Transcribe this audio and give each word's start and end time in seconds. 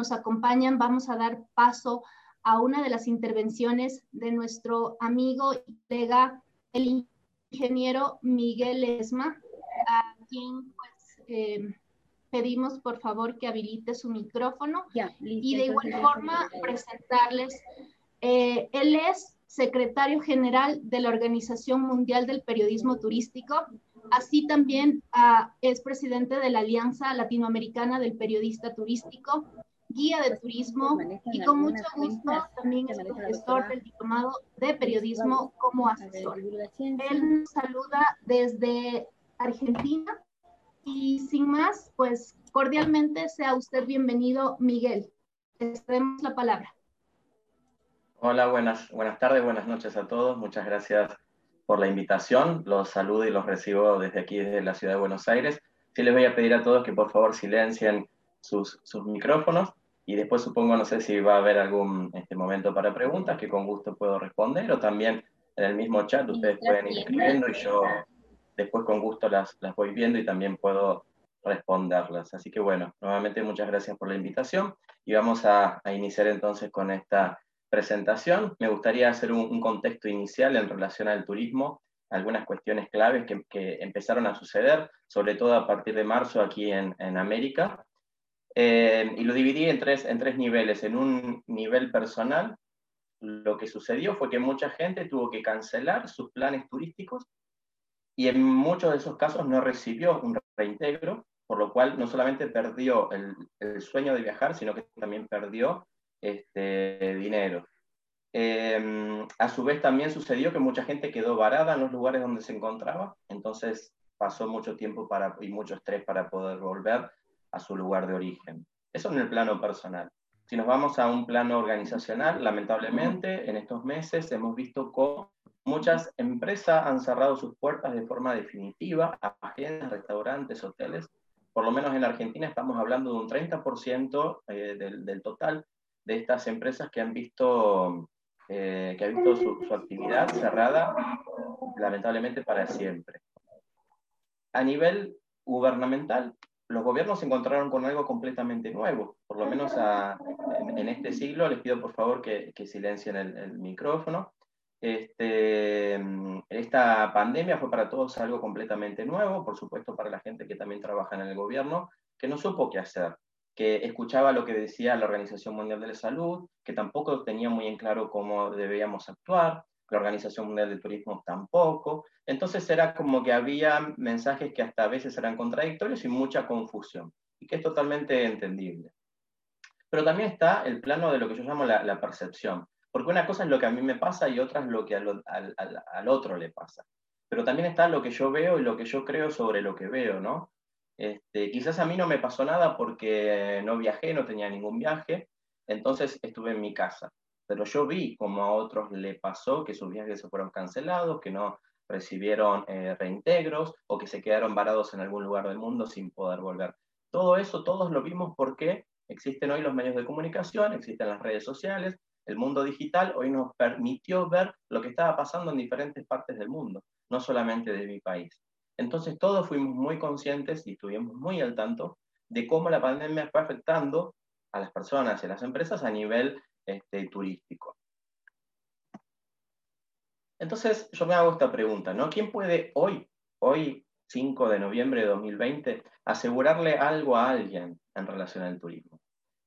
nos 0.00 0.12
acompañan, 0.12 0.78
vamos 0.78 1.10
a 1.10 1.16
dar 1.16 1.44
paso 1.52 2.02
a 2.42 2.58
una 2.58 2.82
de 2.82 2.88
las 2.88 3.06
intervenciones 3.06 4.02
de 4.12 4.32
nuestro 4.32 4.96
amigo 4.98 5.52
y 5.52 5.74
colega, 5.86 6.42
el 6.72 7.06
ingeniero 7.50 8.18
Miguel 8.22 8.82
Esma, 8.82 9.38
a 9.88 10.16
quien 10.26 10.72
pues, 10.72 11.28
eh, 11.28 11.74
pedimos 12.30 12.78
por 12.78 12.98
favor 13.00 13.38
que 13.38 13.46
habilite 13.46 13.94
su 13.94 14.08
micrófono 14.08 14.86
y 15.20 15.56
de 15.58 15.66
igual 15.66 15.92
forma 16.00 16.48
presentarles. 16.62 17.62
Eh, 18.22 18.70
él 18.72 18.96
es 18.96 19.36
secretario 19.46 20.20
general 20.20 20.80
de 20.82 21.00
la 21.00 21.10
Organización 21.10 21.82
Mundial 21.82 22.26
del 22.26 22.40
Periodismo 22.40 22.96
Turístico, 22.96 23.66
así 24.10 24.46
también 24.46 25.02
uh, 25.14 25.50
es 25.60 25.82
presidente 25.82 26.36
de 26.36 26.48
la 26.48 26.60
Alianza 26.60 27.12
Latinoamericana 27.12 27.98
del 27.98 28.16
Periodista 28.16 28.74
Turístico, 28.74 29.44
guía 29.90 30.22
de 30.22 30.36
turismo 30.36 30.98
y 31.32 31.44
con 31.44 31.60
mucho 31.60 31.82
gusto 31.96 32.32
también 32.56 32.88
es 32.88 32.98
profesor 33.02 33.68
del 33.68 33.82
diplomado 33.82 34.32
de 34.56 34.74
periodismo 34.74 35.52
como 35.58 35.88
asesor. 35.88 36.38
Él 36.38 37.40
nos 37.40 37.50
saluda 37.50 38.18
desde 38.22 39.08
Argentina 39.38 40.18
y 40.84 41.18
sin 41.20 41.50
más, 41.50 41.92
pues 41.96 42.36
cordialmente 42.52 43.28
sea 43.28 43.54
usted 43.54 43.86
bienvenido, 43.86 44.56
Miguel. 44.60 45.10
Damos 45.86 46.22
la 46.22 46.34
palabra. 46.34 46.74
Hola, 48.20 48.46
buenas, 48.48 48.90
buenas 48.90 49.18
tardes, 49.18 49.42
buenas 49.42 49.66
noches 49.66 49.96
a 49.96 50.06
todos. 50.06 50.36
Muchas 50.36 50.66
gracias 50.66 51.16
por 51.66 51.78
la 51.78 51.88
invitación. 51.88 52.62
Los 52.66 52.90
saludo 52.90 53.24
y 53.24 53.30
los 53.30 53.46
recibo 53.46 53.98
desde 53.98 54.20
aquí, 54.20 54.38
desde 54.38 54.62
la 54.62 54.74
ciudad 54.74 54.94
de 54.94 55.00
Buenos 55.00 55.26
Aires. 55.28 55.60
Sí 55.94 56.02
les 56.02 56.14
voy 56.14 56.24
a 56.24 56.34
pedir 56.34 56.54
a 56.54 56.62
todos 56.62 56.84
que 56.84 56.92
por 56.92 57.10
favor 57.10 57.34
silencien 57.34 58.08
sus, 58.40 58.78
sus 58.84 59.04
micrófonos 59.04 59.70
y 60.10 60.16
después 60.16 60.42
supongo, 60.42 60.76
no 60.76 60.84
sé 60.84 61.00
si 61.00 61.20
va 61.20 61.34
a 61.34 61.38
haber 61.38 61.56
algún 61.56 62.10
este 62.14 62.34
momento 62.34 62.74
para 62.74 62.92
preguntas 62.92 63.38
que 63.38 63.48
con 63.48 63.64
gusto 63.64 63.94
puedo 63.94 64.18
responder 64.18 64.70
o 64.72 64.80
también 64.80 65.24
en 65.54 65.64
el 65.64 65.76
mismo 65.76 66.04
chat 66.04 66.28
ustedes 66.28 66.58
pueden 66.58 66.88
ir 66.88 66.98
escribiendo 66.98 67.48
y 67.48 67.52
yo 67.52 67.82
después 68.56 68.84
con 68.84 68.98
gusto 68.98 69.28
las, 69.28 69.56
las 69.60 69.72
voy 69.76 69.94
viendo 69.94 70.18
y 70.18 70.24
también 70.24 70.56
puedo 70.56 71.04
responderlas. 71.44 72.34
Así 72.34 72.50
que 72.50 72.58
bueno, 72.58 72.92
nuevamente 73.00 73.40
muchas 73.44 73.68
gracias 73.68 73.96
por 73.96 74.08
la 74.08 74.16
invitación 74.16 74.74
y 75.04 75.14
vamos 75.14 75.44
a, 75.44 75.80
a 75.84 75.92
iniciar 75.92 76.26
entonces 76.26 76.72
con 76.72 76.90
esta 76.90 77.38
presentación. 77.68 78.56
Me 78.58 78.66
gustaría 78.66 79.10
hacer 79.10 79.30
un, 79.30 79.42
un, 79.42 79.60
contexto 79.60 80.08
inicial 80.08 80.56
en 80.56 80.68
relación 80.68 81.06
al 81.06 81.24
turismo, 81.24 81.82
algunas 82.10 82.44
cuestiones 82.46 82.90
claves 82.90 83.26
que, 83.26 83.44
que, 83.48 83.74
empezaron 83.80 84.26
a 84.26 84.34
suceder, 84.34 84.90
sobre 85.06 85.36
todo 85.36 85.54
a 85.54 85.68
partir 85.68 85.94
de 85.94 86.02
marzo 86.02 86.42
aquí 86.42 86.72
en, 86.72 86.96
en 86.98 87.16
América. 87.16 87.86
Eh, 88.54 89.14
y 89.16 89.24
lo 89.24 89.34
dividí 89.34 89.64
en 89.66 89.78
tres, 89.78 90.04
en 90.04 90.18
tres 90.18 90.36
niveles. 90.36 90.82
En 90.82 90.96
un 90.96 91.42
nivel 91.46 91.90
personal, 91.90 92.56
lo 93.20 93.56
que 93.56 93.66
sucedió 93.66 94.16
fue 94.16 94.30
que 94.30 94.38
mucha 94.38 94.70
gente 94.70 95.04
tuvo 95.06 95.30
que 95.30 95.42
cancelar 95.42 96.08
sus 96.08 96.32
planes 96.32 96.68
turísticos 96.68 97.24
y 98.16 98.28
en 98.28 98.42
muchos 98.42 98.90
de 98.90 98.98
esos 98.98 99.16
casos 99.16 99.46
no 99.46 99.60
recibió 99.60 100.20
un 100.20 100.38
reintegro, 100.56 101.26
por 101.46 101.58
lo 101.58 101.72
cual 101.72 101.98
no 101.98 102.06
solamente 102.06 102.48
perdió 102.48 103.10
el, 103.12 103.80
sueño 103.80 104.14
de 104.14 104.22
viajar, 104.22 104.54
sino 104.54 104.74
que 104.74 104.86
también 104.98 105.26
perdió 105.28 105.86
este, 106.20 107.14
dinero. 107.16 107.66
Eh, 108.32 109.26
a 109.38 109.48
su 109.48 109.64
vez 109.64 109.82
también 109.82 110.10
sucedió 110.10 110.52
que 110.52 110.58
mucha 110.58 110.84
gente 110.84 111.10
quedó 111.10 111.36
varada 111.36 111.74
en 111.74 111.80
los 111.80 111.92
lugares 111.92 112.22
donde 112.22 112.42
se 112.42 112.54
encontraba, 112.54 113.16
entonces 113.28 113.92
pasó 114.16 114.46
mucho 114.46 114.76
tiempo 114.76 115.08
para, 115.08 115.36
y 115.40 115.48
mucho 115.48 115.74
estrés 115.74 116.04
para 116.04 116.28
poder 116.28 116.58
volver 116.58 117.10
a 117.52 117.60
su 117.60 117.76
lugar 117.76 118.06
de 118.06 118.14
origen. 118.14 118.66
Eso 118.92 119.10
en 119.12 119.18
el 119.18 119.28
plano 119.28 119.60
personal. 119.60 120.10
Si 120.46 120.56
nos 120.56 120.66
vamos 120.66 120.98
a 120.98 121.06
un 121.06 121.26
plano 121.26 121.58
organizacional, 121.58 122.42
lamentablemente 122.42 123.48
en 123.48 123.56
estos 123.56 123.84
meses 123.84 124.32
hemos 124.32 124.56
visto 124.56 124.90
cómo 124.90 125.32
muchas 125.64 126.12
empresas 126.16 126.86
han 126.86 127.00
cerrado 127.00 127.36
sus 127.36 127.56
puertas 127.56 127.94
de 127.94 128.02
forma 128.02 128.34
definitiva, 128.34 129.16
agencias, 129.40 129.90
restaurantes, 129.90 130.64
hoteles. 130.64 131.08
Por 131.52 131.64
lo 131.64 131.70
menos 131.70 131.94
en 131.94 132.04
Argentina 132.04 132.48
estamos 132.48 132.76
hablando 132.78 133.12
de 133.12 133.18
un 133.20 133.28
30% 133.28 134.42
eh, 134.48 134.76
del, 134.76 135.22
total 135.22 135.64
de 136.04 136.16
estas 136.16 136.46
empresas 136.48 136.90
que 136.90 137.00
han 137.00 137.12
visto, 137.12 138.08
eh, 138.48 138.96
que 138.98 139.04
ha 139.04 139.08
visto 139.08 139.36
su 139.36 139.72
actividad 139.72 140.28
cerrada, 140.30 140.96
lamentablemente 141.76 142.42
para 142.42 142.66
siempre. 142.66 143.20
A 144.52 144.64
nivel 144.64 145.16
gubernamental, 145.44 146.34
los 146.70 146.84
gobiernos 146.84 147.18
se 147.18 147.26
encontraron 147.26 147.68
con 147.68 147.84
algo 147.84 148.06
completamente 148.06 148.70
nuevo, 148.70 149.16
por 149.26 149.38
lo 149.38 149.46
menos 149.46 149.74
en, 149.76 150.88
este 150.88 151.12
siglo. 151.12 151.48
Les 151.48 151.58
pido 151.58 151.80
por 151.80 151.92
favor 151.92 152.22
que, 152.22 152.52
que 152.54 152.64
silencien 152.64 153.16
el, 153.16 153.36
el, 153.36 153.58
micrófono. 153.58 154.32
Este, 154.80 156.00
esta 156.48 157.12
pandemia 157.12 157.58
fue 157.58 157.70
para 157.70 157.88
todos 157.88 158.16
algo 158.18 158.40
completamente 158.40 159.04
nuevo, 159.04 159.44
por 159.44 159.56
supuesto 159.56 159.96
para 159.96 160.10
la 160.10 160.20
gente 160.20 160.46
que 160.46 160.54
también 160.54 160.80
trabaja 160.80 161.16
en 161.16 161.22
el 161.22 161.34
gobierno, 161.34 161.90
que 162.16 162.28
no 162.28 162.38
supo 162.38 162.70
qué 162.70 162.78
hacer, 162.78 163.16
que 163.56 163.84
escuchaba 163.84 164.30
lo 164.30 164.44
que 164.44 164.54
decía 164.54 164.94
la 164.94 165.06
Organización 165.06 165.56
Mundial 165.56 165.80
de 165.80 165.88
la 165.88 165.94
Salud, 165.94 166.48
que 166.64 166.72
tampoco 166.72 167.24
tenía 167.24 167.50
muy 167.50 167.66
en 167.66 167.78
claro 167.78 168.10
cómo 168.10 168.50
debíamos 168.52 169.08
actuar, 169.08 169.64
la 169.90 169.98
Organización 169.98 170.46
Mundial 170.46 170.68
del 170.68 170.80
Turismo 170.80 171.22
tampoco. 171.26 172.06
Entonces 172.26 172.68
era 172.70 172.94
como 172.94 173.22
que 173.22 173.32
había 173.32 173.92
mensajes 173.96 174.52
que 174.54 174.62
hasta 174.62 174.84
a 174.84 174.88
veces 174.88 175.16
eran 175.18 175.36
contradictorios 175.36 176.04
y 176.04 176.08
mucha 176.08 176.46
confusión, 176.46 177.12
y 177.40 177.46
que 177.46 177.56
es 177.56 177.62
totalmente 177.62 178.24
entendible. 178.24 178.92
Pero 179.88 180.04
también 180.04 180.30
está 180.30 180.62
el 180.64 180.80
plano 180.80 181.12
de 181.12 181.18
lo 181.18 181.28
que 181.28 181.36
yo 181.36 181.42
llamo 181.42 181.64
la, 181.64 182.00
percepción, 182.00 182.66
porque 182.92 183.10
una 183.10 183.26
cosa 183.26 183.42
es 183.44 183.50
lo 183.50 183.58
que 183.58 183.66
a 183.66 183.70
mí 183.70 183.82
me 183.82 183.96
pasa 183.96 184.28
y 184.28 184.38
otra 184.38 184.60
es 184.60 184.66
lo 184.66 184.84
que 184.84 184.94
al, 184.94 186.08
otro 186.08 186.36
le 186.36 186.50
pasa. 186.50 186.84
Pero 187.28 187.44
también 187.44 187.68
está 187.68 187.88
lo 187.88 188.02
que 188.02 188.10
yo 188.10 188.30
veo 188.30 188.58
y 188.58 188.62
lo 188.62 188.76
que 188.76 188.84
yo 188.84 189.04
creo 189.04 189.30
sobre 189.30 189.62
lo 189.62 189.74
que 189.74 189.88
veo, 189.88 190.20
¿no? 190.20 190.52
Este, 190.96 191.50
quizás 191.50 191.78
a 191.78 191.86
mí 191.86 191.96
no 191.96 192.06
me 192.06 192.18
pasó 192.18 192.44
nada 192.44 192.76
porque 192.76 193.62
no 193.64 193.78
viajé, 193.78 194.12
no 194.12 194.26
tenía 194.26 194.50
ningún 194.50 194.78
viaje, 194.78 195.28
entonces 195.66 196.18
estuve 196.22 196.52
en 196.52 196.60
mi 196.60 196.74
casa 196.74 197.10
pero 197.50 197.64
yo 197.64 197.84
vi 197.84 198.16
como 198.16 198.44
a 198.44 198.52
otros 198.52 198.92
le 198.92 199.16
pasó 199.16 199.64
que 199.64 199.74
sus 199.74 199.90
viajes 199.90 200.20
se 200.20 200.28
fueron 200.28 200.50
cancelados, 200.50 201.20
que 201.20 201.32
no 201.32 201.58
recibieron 201.88 202.64
eh, 202.68 202.94
reintegros 202.94 203.74
o 203.88 203.98
que 203.98 204.06
se 204.06 204.22
quedaron 204.22 204.54
varados 204.54 204.94
en 204.94 205.00
algún 205.00 205.24
lugar 205.24 205.48
del 205.48 205.58
mundo 205.58 205.84
sin 205.84 206.12
poder 206.12 206.40
volver. 206.40 206.76
Todo 207.10 207.36
eso 207.36 207.64
todos 207.64 207.90
lo 207.90 208.04
vimos 208.04 208.34
porque 208.36 208.84
existen 209.08 209.50
hoy 209.50 209.62
los 209.62 209.74
medios 209.74 209.96
de 209.96 210.04
comunicación, 210.04 210.74
existen 210.74 211.08
las 211.08 211.20
redes 211.20 211.44
sociales, 211.44 211.98
el 212.24 212.36
mundo 212.36 212.62
digital 212.62 213.14
hoy 213.16 213.32
nos 213.32 213.50
permitió 213.56 214.28
ver 214.28 214.54
lo 214.68 214.80
que 214.80 214.90
estaba 214.90 215.16
pasando 215.16 215.50
en 215.50 215.58
diferentes 215.58 216.06
partes 216.06 216.38
del 216.38 216.50
mundo, 216.50 216.84
no 217.10 217.18
solamente 217.18 217.72
de 217.72 217.84
mi 217.84 217.98
país. 217.98 218.40
Entonces 218.78 219.18
todos 219.18 219.48
fuimos 219.48 219.74
muy 219.74 219.98
conscientes 219.98 220.64
y 220.68 220.74
estuvimos 220.74 221.16
muy 221.16 221.40
al 221.40 221.56
tanto 221.56 221.98
de 222.28 222.46
cómo 222.46 222.70
la 222.70 222.80
pandemia 222.80 223.28
fue 223.32 223.40
afectando 223.40 224.14
a 224.52 224.60
las 224.60 224.70
personas 224.70 225.20
y 225.20 225.26
a 225.26 225.30
las 225.30 225.42
empresas 225.42 225.82
a 225.82 225.90
nivel 225.90 226.40
este, 226.76 227.08
turístico. 227.08 227.76
Entonces, 230.38 230.88
yo 230.92 231.06
me 231.06 231.14
hago 231.14 231.32
esta 231.32 231.52
pregunta, 231.52 231.92
¿no? 231.92 232.08
¿Quién 232.08 232.32
puede 232.32 232.72
hoy, 232.74 233.06
hoy 233.40 233.86
5 234.08 234.48
de 234.48 234.58
noviembre 234.58 235.02
de 235.02 235.08
2020, 235.08 235.82
asegurarle 236.06 236.74
algo 236.74 237.16
a 237.16 237.30
alguien 237.30 237.78
en 237.94 238.06
relación 238.06 238.44
al 238.44 238.58
turismo? 238.58 239.00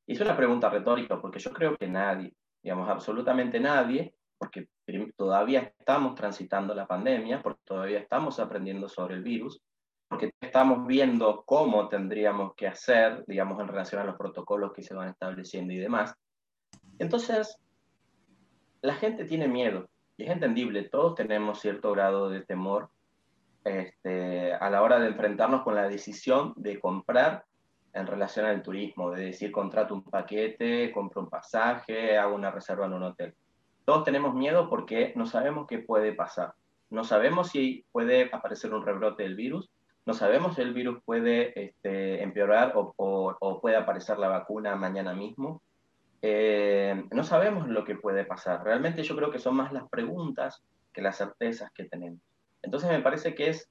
Y 0.06 0.13
es 0.13 0.22
una 0.22 0.38
pregunta 0.38 0.69
retórica 0.69 1.19
porque 1.19 1.39
yo 1.39 1.51
creo 1.51 1.75
que 1.78 1.88
nadie, 1.88 2.34
digamos, 2.61 2.89
absolutamente 2.89 3.59
nadie, 3.59 4.13
porque 4.38 4.67
todavía 5.16 5.73
estamos 5.79 6.16
transitando 6.16 6.75
la 6.75 6.85
pandemia, 6.85 7.41
porque 7.41 7.61
todavía 7.63 8.00
estamos 8.00 8.40
aprendiendo 8.40 8.88
sobre 8.88 9.16
el 9.16 9.23
virus, 9.23 9.61
porque 10.07 10.31
estamos 10.40 10.85
viendo 10.85 11.44
cómo 11.45 11.88
tendríamos 11.88 12.53
que 12.55 12.67
hacer, 12.67 13.23
digamos, 13.25 13.59
en 13.59 13.67
relación 13.67 14.01
a 14.01 14.05
los 14.05 14.16
protocolos 14.16 14.73
que 14.73 14.84
se 14.84 14.94
van 14.94 15.09
estableciendo 15.09 15.73
y 15.73 15.78
demás. 15.78 16.13
Entonces, 16.99 17.57
la 18.81 18.95
gente 18.95 19.25
tiene 19.25 19.47
miedo, 19.47 19.90
y 20.17 20.23
es 20.25 20.29
entendible, 20.29 20.84
todos 20.84 21.16
tenemos 21.16 21.59
cierto 21.59 21.91
grado 21.91 22.29
de 22.29 22.41
temor 22.41 22.90
este, 23.63 24.53
a 24.53 24.69
la 24.69 24.81
hora 24.81 24.99
de 24.99 25.07
enfrentarnos 25.07 25.63
con 25.63 25.75
la 25.75 25.87
decisión 25.87 26.53
de 26.55 26.79
comprar 26.79 27.45
en 27.93 28.07
relación 28.07 28.45
al 28.45 28.61
turismo, 28.61 29.11
de 29.11 29.25
decir, 29.25 29.51
contrato 29.51 29.93
un 29.93 30.03
paquete, 30.03 30.91
compro 30.91 31.22
un 31.22 31.29
pasaje, 31.29 32.17
hago 32.17 32.35
una 32.35 32.51
reserva 32.51 32.87
en 32.87 32.93
un 32.93 33.03
hotel. 33.03 33.35
Todos 33.85 34.03
tenemos 34.03 34.34
miedo 34.34 34.69
porque 34.69 35.13
no 35.16 35.25
sabemos 35.25 35.67
qué 35.67 35.79
puede 35.79 36.13
pasar. 36.13 36.53
No 36.90 37.03
sabemos 37.03 37.49
si 37.49 37.85
puede 37.91 38.29
aparecer 38.31 38.73
un 38.73 38.85
rebrote 38.85 39.23
del 39.23 39.35
virus, 39.35 39.69
no 40.05 40.13
sabemos 40.13 40.55
si 40.55 40.61
el 40.61 40.73
virus 40.73 41.01
puede 41.05 41.59
este, 41.59 42.22
empeorar 42.22 42.73
o, 42.75 43.59
puede 43.61 43.78
aparecer 43.78 44.19
la 44.19 44.28
vacuna 44.28 44.75
mañana 44.75 45.13
mismo 45.13 45.61
eh, 46.25 47.03
no 47.11 47.25
sabemos 47.25 47.67
lo 47.67 47.84
que 47.84 47.96
puede 47.96 48.23
pasar. 48.23 48.64
Realmente 48.64 49.03
yo 49.03 49.14
creo 49.14 49.29
que 49.29 49.40
son 49.40 49.58
más 49.58 49.73
las 49.73 49.90
preguntas 49.90 50.64
que 50.93 51.02
las 51.02 51.17
certezas 51.17 51.70
que 51.73 51.84
tenemos. 51.84 52.22
Entonces 52.61 52.90
me 52.90 53.02
parece 53.02 53.35
que 53.35 53.49
es 53.49 53.70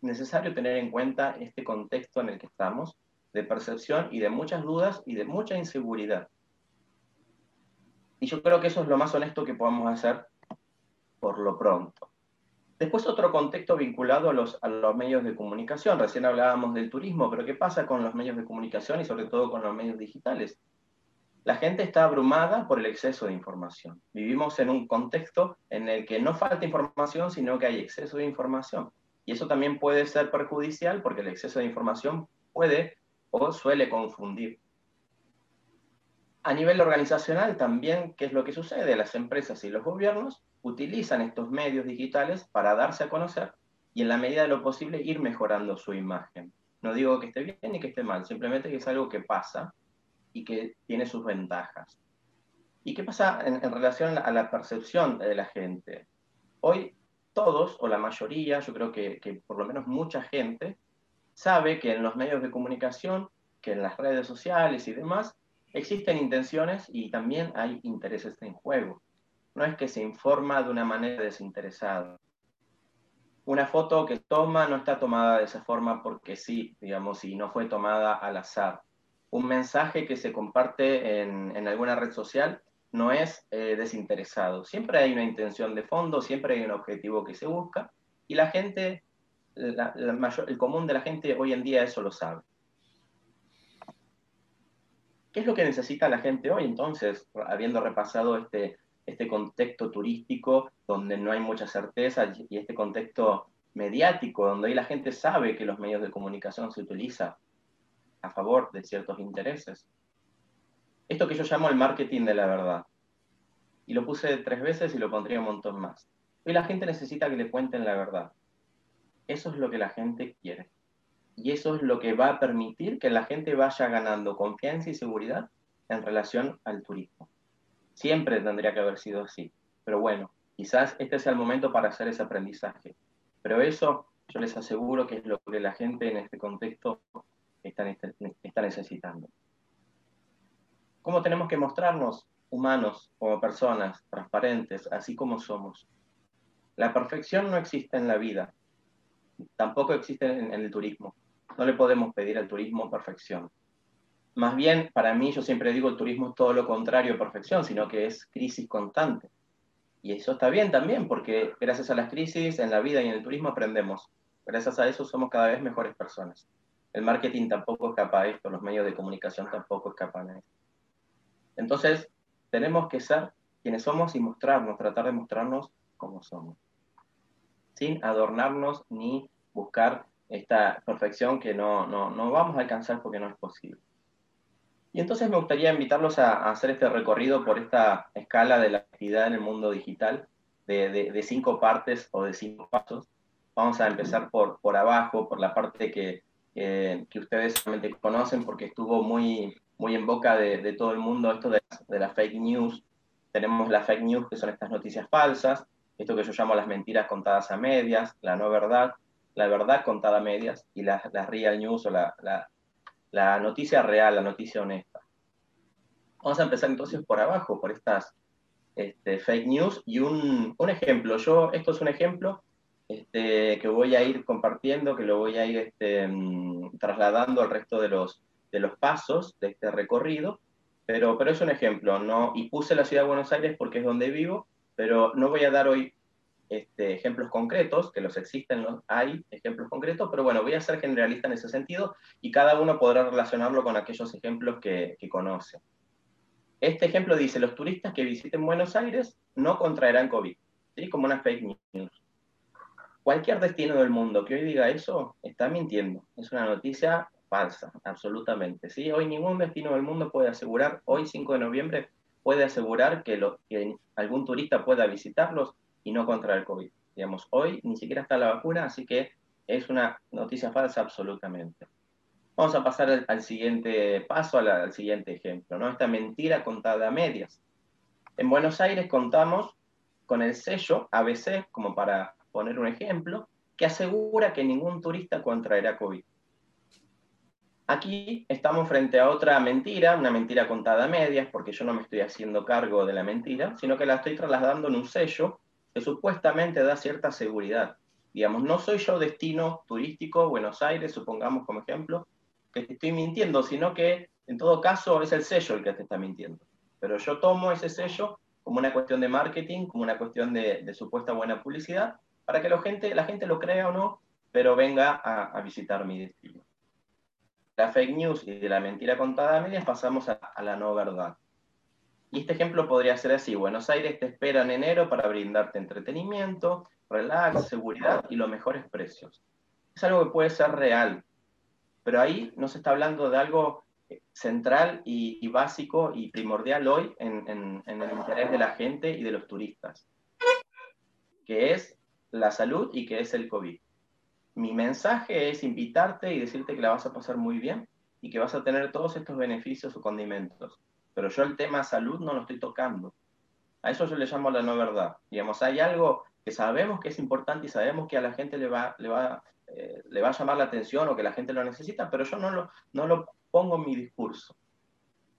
necesario 0.00 0.54
tener 0.54 0.76
en 0.76 0.92
cuenta 0.92 1.36
este 1.40 1.64
contexto 1.64 2.20
en 2.20 2.28
el 2.28 2.38
que 2.38 2.46
estamos 2.46 2.96
de 3.32 3.42
percepción 3.42 4.06
y 4.12 4.20
de 4.20 4.28
muchas 4.28 4.62
dudas 4.62 5.02
y 5.04 5.16
de 5.16 5.24
mucha 5.24 5.58
inseguridad. 5.58 6.28
Y 8.20 8.26
yo 8.26 8.40
creo 8.40 8.60
que 8.60 8.68
eso 8.68 8.82
es 8.82 8.88
lo 8.88 8.96
más 8.96 9.12
honesto 9.16 9.44
que 9.44 9.54
podamos 9.54 9.90
hacer 9.90 10.28
por 11.18 11.40
lo 11.40 11.58
pronto. 11.58 12.08
Después 12.78 13.04
otro 13.08 13.32
contexto 13.32 13.76
vinculado 13.76 14.30
a 14.30 14.32
los, 14.32 14.60
a 14.62 14.68
los 14.68 14.94
medios 14.94 15.24
de 15.24 15.34
comunicación. 15.34 15.98
Recién 15.98 16.24
hablábamos 16.24 16.72
del 16.72 16.88
turismo, 16.88 17.28
pero 17.28 17.44
¿qué 17.44 17.54
pasa 17.54 17.84
con 17.84 18.04
los 18.04 18.14
medios 18.14 18.36
de 18.36 18.44
comunicación 18.44 19.00
y 19.00 19.04
sobre 19.04 19.26
todo 19.26 19.50
con 19.50 19.62
los 19.62 19.74
medios 19.74 19.98
digitales? 19.98 20.60
La 21.44 21.56
gente 21.56 21.82
está 21.82 22.04
abrumada 22.04 22.68
por 22.68 22.78
el 22.78 22.86
exceso 22.86 23.26
de 23.26 23.32
información. 23.32 24.02
Vivimos 24.12 24.58
en 24.58 24.68
un 24.68 24.86
contexto 24.86 25.56
en 25.70 25.88
el 25.88 26.04
que 26.04 26.20
no 26.20 26.34
falta 26.34 26.66
información, 26.66 27.30
sino 27.30 27.58
que 27.58 27.66
hay 27.66 27.78
exceso 27.78 28.18
de 28.18 28.26
información. 28.26 28.90
Y 29.24 29.32
eso 29.32 29.46
también 29.46 29.78
puede 29.78 30.06
ser 30.06 30.30
perjudicial 30.30 31.00
porque 31.00 31.22
el 31.22 31.28
exceso 31.28 31.58
de 31.58 31.64
información 31.64 32.28
puede 32.52 32.98
o 33.30 33.52
suele 33.52 33.88
confundir. 33.88 34.60
A 36.42 36.52
nivel 36.52 36.80
organizacional 36.80 37.56
también, 37.56 38.14
¿qué 38.14 38.26
es 38.26 38.32
lo 38.32 38.44
que 38.44 38.52
sucede? 38.52 38.96
Las 38.96 39.14
empresas 39.14 39.64
y 39.64 39.70
los 39.70 39.84
gobiernos 39.84 40.42
utilizan 40.62 41.22
estos 41.22 41.50
medios 41.50 41.86
digitales 41.86 42.44
para 42.52 42.74
darse 42.74 43.04
a 43.04 43.08
conocer 43.08 43.54
y 43.94 44.02
en 44.02 44.08
la 44.08 44.18
medida 44.18 44.42
de 44.42 44.48
lo 44.48 44.62
posible 44.62 45.00
ir 45.00 45.20
mejorando 45.20 45.76
su 45.76 45.94
imagen. 45.94 46.52
No 46.82 46.92
digo 46.92 47.18
que 47.18 47.28
esté 47.28 47.42
bien 47.44 47.72
ni 47.72 47.80
que 47.80 47.88
esté 47.88 48.02
mal, 48.02 48.26
simplemente 48.26 48.70
que 48.70 48.76
es 48.76 48.88
algo 48.88 49.08
que 49.08 49.20
pasa 49.20 49.74
y 50.32 50.44
que 50.44 50.76
tiene 50.86 51.06
sus 51.06 51.24
ventajas. 51.24 51.98
¿Y 52.82 52.94
qué 52.94 53.04
pasa 53.04 53.40
en, 53.44 53.60
relación 53.60 54.16
a 54.18 54.30
la 54.30 54.50
percepción 54.50 55.18
de 55.18 55.34
la 55.34 55.46
gente? 55.46 56.06
Hoy 56.60 56.96
todos, 57.32 57.76
o 57.80 57.88
la 57.88 57.98
mayoría, 57.98 58.60
yo 58.60 58.72
creo 58.72 58.90
que, 58.90 59.20
que 59.20 59.42
por 59.46 59.58
lo 59.58 59.66
menos 59.66 59.86
mucha 59.86 60.22
gente, 60.22 60.78
sabe 61.34 61.78
que 61.78 61.94
en 61.94 62.02
los 62.02 62.16
medios 62.16 62.42
de 62.42 62.50
comunicación, 62.50 63.28
que 63.60 63.72
en 63.72 63.82
las 63.82 63.96
redes 63.96 64.26
sociales 64.26 64.88
y 64.88 64.94
demás, 64.94 65.36
existen 65.72 66.18
intenciones 66.18 66.86
y 66.88 67.10
también 67.10 67.52
hay 67.54 67.80
intereses 67.82 68.40
en 68.42 68.54
juego. 68.54 69.02
No 69.54 69.64
es 69.64 69.76
que 69.76 69.88
se 69.88 70.02
informa 70.02 70.62
de 70.62 70.70
una 70.70 70.84
manera 70.84 71.22
desinteresada. 71.22 72.18
Una 73.44 73.66
foto 73.66 74.06
que 74.06 74.18
toma 74.20 74.68
no 74.68 74.76
está 74.76 74.98
tomada 74.98 75.38
de 75.38 75.44
esa 75.44 75.62
forma 75.64 76.02
porque 76.02 76.36
sí, 76.36 76.76
digamos, 76.80 77.24
y 77.24 77.34
no 77.34 77.50
fue 77.50 77.66
tomada 77.66 78.14
al 78.14 78.36
azar. 78.36 78.82
Un 79.30 79.46
mensaje 79.46 80.06
que 80.06 80.16
se 80.16 80.32
comparte 80.32 81.20
en, 81.20 81.68
alguna 81.68 81.94
red 81.94 82.12
social 82.12 82.60
no 82.92 83.12
es 83.12 83.46
eh, 83.50 83.76
desinteresado. 83.76 84.64
Siempre 84.64 84.98
hay 84.98 85.12
una 85.12 85.22
intención 85.22 85.74
de 85.74 85.84
fondo, 85.84 86.20
siempre 86.20 86.54
hay 86.54 86.64
un 86.64 86.72
objetivo 86.72 87.24
que 87.24 87.34
se 87.34 87.46
busca 87.46 87.92
y 88.26 88.34
la 88.34 88.48
gente, 88.48 89.04
el 89.54 90.58
común 90.58 90.86
de 90.86 90.94
la 90.94 91.00
gente 91.00 91.36
hoy 91.38 91.52
en 91.52 91.62
día 91.62 91.84
eso 91.84 92.02
lo 92.02 92.10
sabe. 92.10 92.42
¿Qué 95.32 95.40
es 95.40 95.46
lo 95.46 95.54
que 95.54 95.64
necesita 95.64 96.08
la 96.08 96.18
gente 96.18 96.50
hoy 96.50 96.64
entonces, 96.64 97.28
habiendo 97.46 97.80
repasado 97.80 98.36
este, 98.36 98.78
este 99.06 99.28
contexto 99.28 99.90
turístico 99.90 100.72
donde 100.86 101.16
no 101.16 101.30
hay 101.30 101.40
mucha 101.40 101.68
certeza 101.68 102.32
y 102.48 102.58
este 102.58 102.74
contexto 102.74 103.46
mediático 103.74 104.46
donde 104.46 104.68
hoy 104.68 104.74
la 104.74 104.84
gente 104.84 105.12
sabe 105.12 105.56
que 105.56 105.64
los 105.64 105.78
medios 105.78 106.02
de 106.02 106.10
comunicación 106.10 106.72
se 106.72 106.82
utilizan 106.82 107.34
a 108.22 108.30
favor 108.30 108.70
de 108.72 108.82
ciertos 108.82 109.18
intereses? 109.18 109.88
Esto 111.08 111.26
que 111.26 111.34
yo 111.34 111.44
llamo 111.44 111.68
el 111.68 111.76
marketing 111.76 112.24
de 112.24 112.34
la 112.34 112.46
verdad. 112.46 112.86
Y 113.86 113.94
lo 113.94 114.06
puse 114.06 114.36
tres 114.38 114.62
veces 114.62 114.94
y 114.94 114.98
lo 114.98 115.10
pondría 115.10 115.40
un 115.40 115.46
montón 115.46 115.80
más. 115.80 116.08
Hoy 116.44 116.52
la 116.52 116.64
gente 116.64 116.86
necesita 116.86 117.28
que 117.28 117.36
le 117.36 117.50
cuenten 117.50 117.84
la 117.84 117.94
verdad. 117.94 118.32
Eso 119.26 119.50
es 119.50 119.56
lo 119.56 119.70
que 119.70 119.78
la 119.78 119.90
gente 119.90 120.36
quiere. 120.40 120.70
Y 121.36 121.52
eso 121.52 121.74
es 121.74 121.82
lo 121.82 121.98
que 121.98 122.12
va 122.12 122.28
a 122.28 122.40
permitir 122.40 122.98
que 122.98 123.10
la 123.10 123.24
gente 123.24 123.54
vaya 123.54 123.88
ganando 123.88 124.36
confianza 124.36 124.90
y 124.90 124.94
seguridad 124.94 125.50
en 125.88 126.02
relación 126.02 126.60
al 126.64 126.82
turismo. 126.82 127.28
Siempre 127.94 128.40
tendría 128.40 128.72
que 128.72 128.80
haber 128.80 128.98
sido 128.98 129.24
así. 129.24 129.52
Pero 129.84 130.00
bueno, 130.00 130.32
quizás 130.56 130.96
este 130.98 131.18
sea 131.18 131.32
el 131.32 131.38
momento 131.38 131.72
para 131.72 131.88
hacer 131.88 132.08
ese 132.08 132.22
aprendizaje. 132.22 132.94
Pero 133.42 133.60
eso 133.60 134.06
yo 134.28 134.40
les 134.40 134.56
aseguro 134.56 135.06
que 135.06 135.16
es 135.16 135.26
lo 135.26 135.38
que 135.40 135.60
la 135.60 135.72
gente 135.72 136.10
en 136.10 136.18
este 136.18 136.38
contexto 136.38 137.00
está, 137.62 137.84
está 138.42 138.62
necesitando. 138.62 139.28
¿Cómo 141.02 141.22
tenemos 141.22 141.48
que 141.48 141.56
mostrarnos 141.56 142.28
humanos 142.50 143.12
como 143.18 143.40
personas, 143.40 144.04
transparentes, 144.10 144.86
así 144.92 145.16
como 145.16 145.38
somos? 145.38 145.88
La 146.76 146.92
perfección 146.92 147.50
no 147.50 147.56
existe 147.56 147.96
en 147.96 148.08
la 148.08 148.18
vida, 148.18 148.54
tampoco 149.56 149.94
existe 149.94 150.26
en 150.26 150.52
el 150.52 150.70
turismo. 150.70 151.14
No 151.58 151.64
le 151.64 151.74
podemos 151.74 152.14
pedir 152.14 152.38
al 152.38 152.48
turismo 152.48 152.90
perfección. 152.90 153.50
Más 154.34 154.54
bien, 154.54 154.90
para 154.94 155.14
mí, 155.14 155.32
yo 155.32 155.42
siempre 155.42 155.72
digo, 155.72 155.88
el 155.88 155.96
turismo 155.96 156.28
es 156.28 156.34
todo 156.34 156.52
lo 156.52 156.66
contrario 156.66 157.14
a 157.14 157.18
perfección, 157.18 157.64
sino 157.64 157.88
que 157.88 158.06
es 158.06 158.26
crisis 158.26 158.68
constante. 158.68 159.28
Y 160.02 160.12
eso 160.12 160.32
está 160.32 160.48
bien 160.48 160.70
también, 160.70 161.08
porque 161.08 161.52
gracias 161.60 161.90
a 161.90 161.94
las 161.94 162.08
crisis 162.08 162.58
en 162.58 162.70
la 162.70 162.80
vida 162.80 163.02
y 163.02 163.08
en 163.08 163.14
el 163.14 163.22
turismo 163.22 163.48
aprendemos. 163.48 164.08
Gracias 164.46 164.78
a 164.78 164.88
eso 164.88 165.04
somos 165.04 165.28
cada 165.30 165.48
vez 165.48 165.60
mejores 165.60 165.94
personas. 165.94 166.48
El 166.92 167.02
marketing 167.02 167.48
tampoco 167.48 167.90
escapa 167.90 168.22
a 168.22 168.26
esto, 168.26 168.50
los 168.50 168.62
medios 168.62 168.84
de 168.84 168.94
comunicación 168.94 169.48
tampoco 169.50 169.90
escapan 169.90 170.30
a 170.30 170.38
esto. 170.38 170.50
Entonces, 171.56 172.08
tenemos 172.50 172.88
que 172.88 173.00
ser 173.00 173.32
quienes 173.62 173.82
somos 173.82 174.14
y 174.14 174.20
mostrarnos, 174.20 174.76
tratar 174.76 175.06
de 175.06 175.12
mostrarnos 175.12 175.70
como 175.96 176.22
somos, 176.22 176.56
sin 177.74 178.02
adornarnos 178.04 178.84
ni 178.88 179.28
buscar 179.52 180.06
esta 180.28 180.82
perfección 180.86 181.38
que 181.40 181.54
no, 181.54 181.86
no, 181.86 182.30
vamos 182.30 182.56
a 182.56 182.60
alcanzar 182.60 183.02
porque 183.02 183.20
no 183.20 183.28
es 183.28 183.36
posible. 183.36 183.80
Y 184.92 185.00
entonces 185.00 185.28
me 185.30 185.36
gustaría 185.36 185.72
invitarlos 185.72 186.18
a, 186.18 186.50
hacer 186.50 186.70
este 186.70 186.88
recorrido 186.88 187.44
por 187.44 187.58
esta 187.58 188.10
escala 188.14 188.58
de 188.58 188.70
la 188.70 188.78
actividad 188.78 189.28
en 189.28 189.34
el 189.34 189.40
mundo 189.40 189.70
digital, 189.70 190.28
de, 190.66 191.20
cinco 191.22 191.60
partes 191.60 192.08
o 192.12 192.24
de 192.24 192.32
cinco 192.32 192.68
pasos. 192.68 193.08
Vamos 193.54 193.80
a 193.80 193.88
empezar 193.88 194.30
por, 194.30 194.60
por 194.60 194.76
abajo, 194.76 195.28
por 195.28 195.40
la 195.40 195.52
parte 195.52 195.90
que, 195.90 196.22
que 196.54 197.18
ustedes 197.18 197.54
solamente 197.54 197.96
conocen 197.98 198.44
porque 198.44 198.66
estuvo 198.66 199.02
muy, 199.02 199.54
muy 199.78 199.94
en 199.94 200.06
boca 200.06 200.36
de, 200.36 200.72
todo 200.74 200.92
el 200.92 200.98
mundo 200.98 201.32
esto 201.32 201.48
de, 201.48 201.60
de 201.88 201.98
la 201.98 202.10
fake 202.10 202.34
news. 202.34 202.84
Tenemos 203.32 203.68
la 203.68 203.82
fake 203.82 204.02
news, 204.02 204.28
que 204.28 204.36
son 204.36 204.50
estas 204.50 204.70
noticias 204.70 205.08
falsas, 205.08 205.64
esto 205.96 206.16
que 206.16 206.22
yo 206.22 206.32
llamo 206.32 206.54
las 206.54 206.66
mentiras 206.66 207.06
contadas 207.06 207.50
a 207.50 207.56
medias, 207.56 208.16
la 208.22 208.34
no 208.34 208.50
verdad, 208.50 208.94
la 209.34 209.46
verdad 209.46 209.84
contada 209.84 210.18
a 210.18 210.22
medias 210.22 210.66
y 210.74 210.82
la, 210.82 210.98
real 211.28 211.58
news 211.58 211.86
o 211.86 211.90
la, 211.90 212.14
la, 213.12 213.38
noticia 213.38 213.82
real, 213.82 214.16
la 214.16 214.22
noticia 214.22 214.62
honesta. 214.62 215.00
Vamos 216.22 216.40
a 216.40 216.44
empezar 216.44 216.70
entonces 216.70 217.04
por 217.04 217.20
abajo, 217.20 217.60
por 217.60 217.70
estas 217.70 218.14
este, 218.76 219.18
fake 219.18 219.46
news 219.46 219.82
y 219.86 220.00
un, 220.00 220.54
un, 220.56 220.70
ejemplo. 220.70 221.16
Yo, 221.18 221.52
esto 221.52 221.70
es 221.70 221.80
un 221.80 221.88
ejemplo 221.88 222.42
este, 222.90 223.60
que 223.60 223.68
voy 223.68 223.94
a 223.94 224.02
ir 224.02 224.24
compartiendo, 224.24 224.96
que 224.96 225.04
lo 225.04 225.18
voy 225.18 225.38
a 225.38 225.46
ir 225.46 225.58
este, 225.58 226.08
mm, 226.08 226.76
trasladando 226.76 227.40
al 227.40 227.48
resto 227.48 227.80
de 227.80 227.88
los, 227.88 228.20
de 228.50 228.58
los 228.58 228.76
pasos 228.78 229.38
de 229.38 229.50
este 229.50 229.70
recorrido, 229.70 230.40
pero, 230.86 231.16
pero 231.16 231.30
es 231.30 231.40
un 231.40 231.50
ejemplo, 231.50 232.00
¿no? 232.00 232.32
Y 232.34 232.48
puse 232.48 232.74
la 232.74 232.84
ciudad 232.84 233.04
de 233.04 233.08
Buenos 233.08 233.32
Aires 233.32 233.54
porque 233.56 233.78
es 233.78 233.84
donde 233.84 234.10
vivo, 234.10 234.48
pero 234.74 235.12
no 235.14 235.28
voy 235.28 235.44
a 235.44 235.52
dar 235.52 235.68
hoy 235.68 235.94
este, 236.48 236.94
ejemplos 236.94 237.30
concretos, 237.30 237.92
que 237.92 238.00
los 238.00 238.16
existen, 238.16 238.66
hay 238.88 239.24
ejemplos 239.30 239.68
concretos, 239.68 240.08
pero 240.10 240.24
bueno, 240.24 240.42
voy 240.42 240.54
a 240.54 240.60
ser 240.60 240.80
generalista 240.80 241.28
en 241.28 241.34
ese 241.34 241.48
sentido 241.48 241.94
y 242.20 242.32
cada 242.32 242.60
uno 242.60 242.76
podrá 242.80 243.08
relacionarlo 243.08 243.62
con 243.62 243.76
aquellos 243.76 244.12
ejemplos 244.14 244.58
que, 244.60 244.96
que 244.98 245.08
conoce. 245.08 245.58
Este 246.60 246.86
ejemplo 246.86 247.16
dice, 247.16 247.38
los 247.38 247.54
turistas 247.54 247.94
que 247.94 248.02
visiten 248.02 248.44
Buenos 248.44 248.74
Aires 248.74 249.16
no 249.36 249.60
contraerán 249.60 250.08
COVID, 250.08 250.36
¿sí? 250.74 250.90
como 250.90 251.04
una 251.04 251.20
fake 251.20 251.56
news. 251.72 252.00
Cualquier 253.10 253.40
destino 253.40 253.74
del 253.74 253.90
mundo 253.90 254.24
que 254.24 254.36
hoy 254.36 254.44
diga 254.44 254.68
eso 254.68 255.16
está 255.20 255.48
mintiendo, 255.48 256.04
es 256.16 256.30
una 256.30 256.44
noticia 256.44 257.10
falsa, 257.28 257.72
absolutamente. 257.82 258.70
¿sí? 258.70 258.92
Hoy 258.92 259.08
ningún 259.08 259.36
destino 259.36 259.72
del 259.72 259.82
mundo 259.82 260.12
puede 260.12 260.28
asegurar, 260.28 260.80
hoy 260.84 261.08
5 261.08 261.32
de 261.32 261.38
noviembre, 261.40 261.88
puede 262.22 262.44
asegurar 262.44 263.02
que, 263.02 263.20
algún 263.96 264.24
turista 264.24 264.64
pueda 264.64 264.86
visitarlos 264.86 265.56
y 265.82 265.90
no 265.90 266.06
contra 266.06 266.36
el 266.36 266.44
COVID. 266.44 266.70
Digamos, 266.94 267.26
hoy 267.30 267.58
ni 267.64 267.76
siquiera 267.76 268.02
está 268.02 268.16
la 268.16 268.32
vacuna, 268.32 268.66
así 268.66 268.86
que 268.86 269.10
es 269.48 269.68
una 269.68 270.00
noticia 270.12 270.52
falsa 270.52 270.80
absolutamente. 270.80 271.66
Vamos 272.36 272.54
a 272.54 272.62
pasar 272.62 273.06
al, 273.08 273.22
siguiente 273.22 274.02
paso, 274.02 274.38
al, 274.38 274.72
siguiente 274.72 275.16
ejemplo, 275.16 275.58
¿no? 275.58 275.68
Esta 275.68 275.88
mentira 275.88 276.44
contada 276.44 276.86
a 276.86 276.92
medias. 276.92 277.40
En 278.16 278.30
Buenos 278.30 278.60
Aires 278.60 278.86
contamos 278.86 279.56
con 280.06 280.22
el 280.22 280.36
sello 280.36 280.88
ABC, 280.92 281.48
como 281.50 281.74
para 281.74 282.14
poner 282.30 282.58
un 282.58 282.66
ejemplo, 282.66 283.28
que 283.56 283.66
asegura 283.66 284.32
que 284.32 284.44
ningún 284.44 284.80
turista 284.80 285.22
contraerá 285.22 285.76
COVID. 285.76 286.02
Aquí 287.66 288.26
estamos 288.28 288.68
frente 288.68 288.98
a 288.98 289.10
otra 289.10 289.38
mentira, 289.38 289.96
una 289.96 290.10
mentira 290.10 290.48
contada 290.48 290.84
a 290.84 290.88
medias, 290.88 291.28
porque 291.30 291.52
yo 291.52 291.64
no 291.64 291.74
me 291.74 291.82
estoy 291.82 292.00
haciendo 292.00 292.44
cargo 292.44 292.84
de 292.84 292.92
la 292.92 293.04
mentira, 293.04 293.56
sino 293.58 293.76
que 293.76 293.86
la 293.86 293.96
estoy 293.96 294.16
trasladando 294.16 294.68
en 294.68 294.74
un 294.74 294.86
sello 294.86 295.40
que 295.72 295.80
supuestamente 295.80 296.62
da 296.64 296.76
cierta 296.76 297.12
seguridad. 297.12 297.76
Digamos, 298.12 298.42
no 298.42 298.58
soy 298.58 298.78
yo 298.78 298.98
destino 298.98 299.62
turístico, 299.68 300.28
Buenos 300.28 300.62
Aires, 300.62 300.92
supongamos 300.92 301.46
como 301.46 301.60
ejemplo, 301.60 302.08
que 302.52 302.62
te 302.62 302.72
estoy 302.72 302.92
mintiendo, 302.92 303.42
sino 303.42 303.72
que 303.72 304.10
en 304.26 304.36
todo 304.36 304.60
caso 304.60 305.02
es 305.02 305.12
el 305.12 305.22
sello 305.22 305.56
el 305.56 305.62
que 305.62 305.72
te 305.72 305.82
está 305.82 305.96
mintiendo. 305.96 306.44
Pero 306.80 306.98
yo 306.98 307.18
tomo 307.18 307.52
ese 307.52 307.68
sello 307.68 308.18
como 308.42 308.58
una 308.58 308.72
cuestión 308.72 309.00
de 309.00 309.08
marketing, 309.08 309.66
como 309.66 309.84
una 309.84 309.98
cuestión 309.98 310.32
de, 310.32 310.72
supuesta 310.74 311.12
buena 311.12 311.42
publicidad, 311.42 311.96
para 312.24 312.42
que 312.42 312.48
la 312.48 312.60
gente, 312.60 312.94
la 312.94 313.04
gente 313.04 313.26
lo 313.26 313.38
crea 313.38 313.68
o 313.68 313.72
no, 313.72 314.00
pero 314.32 314.56
venga 314.56 314.92
a, 314.92 315.40
visitar 315.40 315.84
mi 315.84 315.98
destino. 315.98 316.44
La 317.56 317.72
fake 317.72 317.96
news 317.96 318.26
y 318.26 318.38
de 318.38 318.48
la 318.48 318.60
mentira 318.60 318.96
contada 318.96 319.38
a 319.38 319.40
medias 319.40 319.64
pasamos 319.64 320.08
a, 320.08 320.12
a 320.12 320.42
la 320.42 320.56
no 320.56 320.74
verdad. 320.74 321.16
Y 322.12 322.20
este 322.20 322.32
ejemplo 322.32 322.66
podría 322.68 322.96
ser 322.96 323.12
así, 323.12 323.34
Buenos 323.34 323.70
Aires 323.70 323.98
te 323.98 324.06
espera 324.06 324.42
en 324.42 324.50
enero 324.50 324.88
para 324.88 325.08
brindarte 325.08 325.58
entretenimiento, 325.58 326.68
relax, 326.88 327.48
seguridad 327.48 328.04
y 328.10 328.16
los 328.16 328.28
mejores 328.28 328.68
precios. 328.68 329.22
Es 329.74 329.84
algo 329.84 330.04
que 330.04 330.10
puede 330.10 330.30
ser 330.30 330.52
real, 330.52 331.04
pero 331.82 332.00
ahí 332.00 332.32
no 332.36 332.48
se 332.48 332.58
está 332.58 332.70
hablando 332.70 333.10
de 333.10 333.16
algo 333.16 333.64
central 334.12 334.82
y, 334.84 335.26
básico 335.28 335.92
y 335.94 336.10
primordial 336.10 336.66
hoy 336.68 336.94
en, 336.98 337.62
el 337.66 337.92
interés 337.92 338.30
de 338.30 338.38
la 338.38 338.50
gente 338.50 338.90
y 338.90 339.02
de 339.02 339.12
los 339.12 339.26
turistas, 339.26 339.88
que 341.24 341.52
es 341.52 341.78
la 342.10 342.30
salud 342.30 342.70
y 342.72 342.86
que 342.86 343.00
es 343.00 343.14
el 343.14 343.28
COVID. 343.28 343.58
Mi 344.34 344.52
mensaje 344.52 345.30
es 345.30 345.42
invitarte 345.42 346.14
y 346.14 346.20
decirte 346.20 346.54
que 346.54 346.62
la 346.62 346.70
vas 346.70 346.86
a 346.86 346.92
pasar 346.92 347.16
muy 347.16 347.38
bien 347.38 347.68
y 348.00 348.10
que 348.10 348.18
vas 348.18 348.34
a 348.34 348.42
tener 348.42 348.72
todos 348.72 348.96
estos 348.96 349.16
beneficios 349.16 349.76
o 349.76 349.80
condimentos. 349.80 350.60
Pero 350.94 351.08
yo 351.08 351.22
el 351.22 351.36
tema 351.36 351.64
salud 351.64 352.00
no 352.00 352.14
lo 352.14 352.22
estoy 352.22 352.38
tocando. 352.38 352.94
A 353.62 353.70
eso 353.70 353.86
yo 353.86 353.96
le 353.96 354.06
llamo 354.06 354.30
la 354.30 354.42
no 354.42 354.56
verdad. 354.56 354.96
Digamos, 355.10 355.42
hay 355.42 355.60
algo 355.60 356.04
que 356.24 356.30
sabemos 356.30 356.80
que 356.80 356.88
es 356.88 356.98
importante 356.98 357.46
y 357.46 357.50
sabemos 357.50 357.88
que 357.88 357.96
a 357.96 358.00
la 358.00 358.12
gente 358.12 358.38
le 358.38 358.48
va, 358.48 358.74
le 358.78 358.88
va, 358.88 359.22
eh, 359.46 359.82
le 359.88 360.00
va 360.00 360.08
a 360.08 360.12
llamar 360.12 360.36
la 360.36 360.44
atención 360.44 360.88
o 360.88 360.96
que 360.96 361.02
la 361.02 361.12
gente 361.12 361.32
lo 361.32 361.44
necesita, 361.44 361.90
pero 361.90 362.04
yo 362.04 362.16
no 362.16 362.30
lo, 362.30 362.50
no 362.72 362.86
lo 362.86 363.10
pongo 363.30 363.58
mi 363.58 363.74
discurso. 363.76 364.36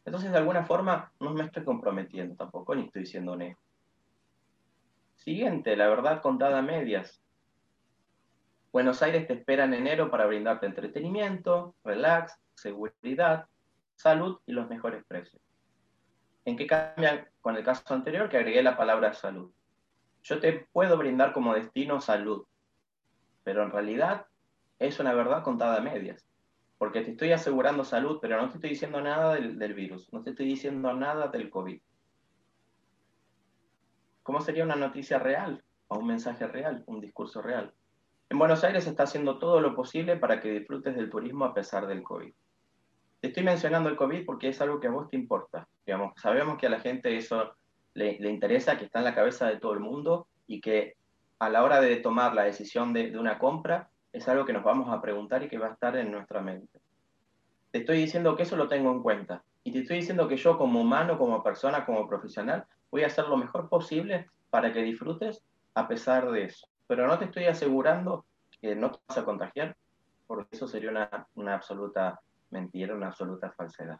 Entonces, 0.04 0.32
de 0.32 0.38
alguna 0.38 0.64
forma, 0.64 1.12
no 1.20 1.32
me 1.32 1.44
estoy 1.44 1.64
comprometiendo 1.64 2.36
tampoco, 2.36 2.74
ni 2.74 2.86
estoy 2.86 3.06
siendo 3.06 3.34
honesto. 3.34 3.62
Siguiente, 5.24 5.76
la 5.76 5.88
verdad 5.88 6.20
contada 6.20 6.58
a 6.58 6.64
medias. 6.64 7.22
Buenos 8.72 9.04
Aires 9.04 9.28
te 9.28 9.34
espera 9.34 9.66
en 9.66 9.76
enero 9.76 10.10
para 10.10 10.26
brindarte 10.26 10.66
entretenimiento, 10.66 11.76
relax, 11.84 12.40
seguridad, 12.56 13.46
salud 13.96 14.40
y 14.48 14.54
los 14.54 14.68
mejores 14.68 15.06
precios. 15.06 15.40
¿En 16.44 16.58
qué 16.58 16.66
cambian 16.66 17.28
con 17.40 17.56
el 17.56 17.64
caso 17.64 17.94
anterior? 17.94 18.30
Que 18.30 18.38
agregué 18.38 18.64
la 18.64 18.76
palabra 18.76 19.14
salud. 19.14 19.52
Yo 20.24 20.40
te 20.40 20.68
puedo 20.72 20.98
brindar 20.98 21.34
como 21.34 21.54
destino 21.54 22.02
salud, 22.02 22.48
pero 23.44 23.62
en 23.62 23.70
realidad 23.70 24.26
es 24.80 25.00
una 25.00 25.14
verdad 25.14 25.44
contada 25.44 25.78
a 25.78 25.82
medias 25.82 26.26
porque 26.80 27.02
te 27.02 27.12
estoy 27.12 27.32
asegurando 27.32 27.84
salud, 27.84 28.18
pero 28.20 28.42
no 28.42 28.50
te 28.50 28.56
estoy 28.56 28.72
diciendo 28.72 29.00
nada 29.02 29.36
del, 29.36 29.74
virus, 29.76 30.12
no 30.12 30.24
te 30.24 30.32
estoy 30.32 30.48
diciendo 30.48 30.92
nada 30.96 31.28
del 31.28 31.52
COVID. 31.52 31.80
¿Cómo 34.24 34.42
sería 34.42 34.64
una 34.64 34.76
noticia 34.76 35.18
real 35.18 35.64
o 35.88 35.98
un 35.98 36.08
mensaje 36.08 36.48
real, 36.48 36.84
un 36.86 37.02
discurso 37.02 37.42
real? 37.42 37.74
En 38.30 38.38
Buenos 38.38 38.64
Aires 38.64 38.84
se 38.84 38.92
está 38.92 39.04
haciendo 39.04 39.40
todo 39.40 39.60
lo 39.60 39.76
posible 39.76 40.16
para 40.16 40.40
que 40.40 40.52
disfrutes 40.52 40.96
del 40.96 41.10
turismo 41.10 41.46
a 41.46 41.54
pesar 41.54 41.88
del 41.88 42.04
COVID. 42.04 42.32
Te 43.20 43.28
estoy 43.28 43.44
mencionando 43.44 43.90
el 43.90 43.96
COVID 43.96 44.26
porque 44.26 44.50
es 44.50 44.62
algo 44.62 44.80
que 44.80 44.88
a 44.88 44.92
vos 44.92 45.10
te 45.10 45.18
importa. 45.18 45.68
Digamos, 45.86 46.14
sabemos 46.20 46.58
que 46.58 46.68
a 46.68 46.70
la 46.70 46.80
gente 46.80 47.16
eso 47.18 47.56
le, 47.94 48.14
interesa, 48.30 48.78
que 48.78 48.86
está 48.86 49.00
en 49.00 49.06
la 49.06 49.16
cabeza 49.16 49.48
de 49.48 49.58
todo 49.58 49.74
el 49.74 49.80
mundo 49.80 50.28
y 50.48 50.62
que 50.62 50.96
a 51.40 51.50
la 51.50 51.64
hora 51.64 51.82
de 51.82 51.98
tomar 51.98 52.34
la 52.36 52.44
decisión 52.44 52.94
de 52.94 53.18
una 53.18 53.40
compra, 53.40 53.90
es 54.14 54.28
algo 54.28 54.46
que 54.46 54.54
nos 54.54 54.64
vamos 54.64 54.90
a 54.90 55.02
preguntar 55.02 55.44
y 55.44 55.50
que 55.50 55.58
va 55.58 55.68
a 55.68 55.74
estar 55.74 55.96
en 55.98 56.12
nuestra 56.12 56.42
mente. 56.42 56.80
Te 57.72 57.80
estoy 57.80 57.98
diciendo 57.98 58.36
que 58.36 58.44
eso 58.44 58.56
lo 58.56 58.68
tengo 58.68 58.92
en 58.92 59.02
cuenta. 59.02 59.44
Y 59.64 59.72
te 59.72 59.80
estoy 59.80 59.98
diciendo 59.98 60.28
que 60.28 60.38
yo 60.38 60.58
como 60.58 60.82
humano, 60.82 61.18
como 61.18 61.44
persona, 61.44 61.86
como 61.86 62.08
profesional, 62.08 62.66
voy 62.92 63.04
a 63.04 63.08
hacer 63.08 63.28
lo 63.28 63.38
mejor 63.38 63.70
posible 63.70 64.30
para 64.50 64.72
que 64.72 64.84
disfrutes 64.84 65.44
a 65.74 65.88
pesar 65.88 66.30
de 66.32 66.44
eso. 66.44 66.68
Pero 66.88 67.08
no 67.08 67.18
te 67.18 67.26
estoy 67.26 67.46
asegurando 67.46 68.26
que 68.62 68.76
no 68.76 68.92
te 68.92 69.00
vas 69.08 69.18
a 69.18 69.26
contagiar, 69.26 69.76
porque 70.28 70.56
eso 70.56 70.68
sería 70.68 70.92
una, 70.92 71.28
una 71.36 71.56
absoluta 71.56 72.20
mentira, 72.52 72.94
una 72.94 73.08
absoluta 73.08 73.52
falsedad. 73.52 74.00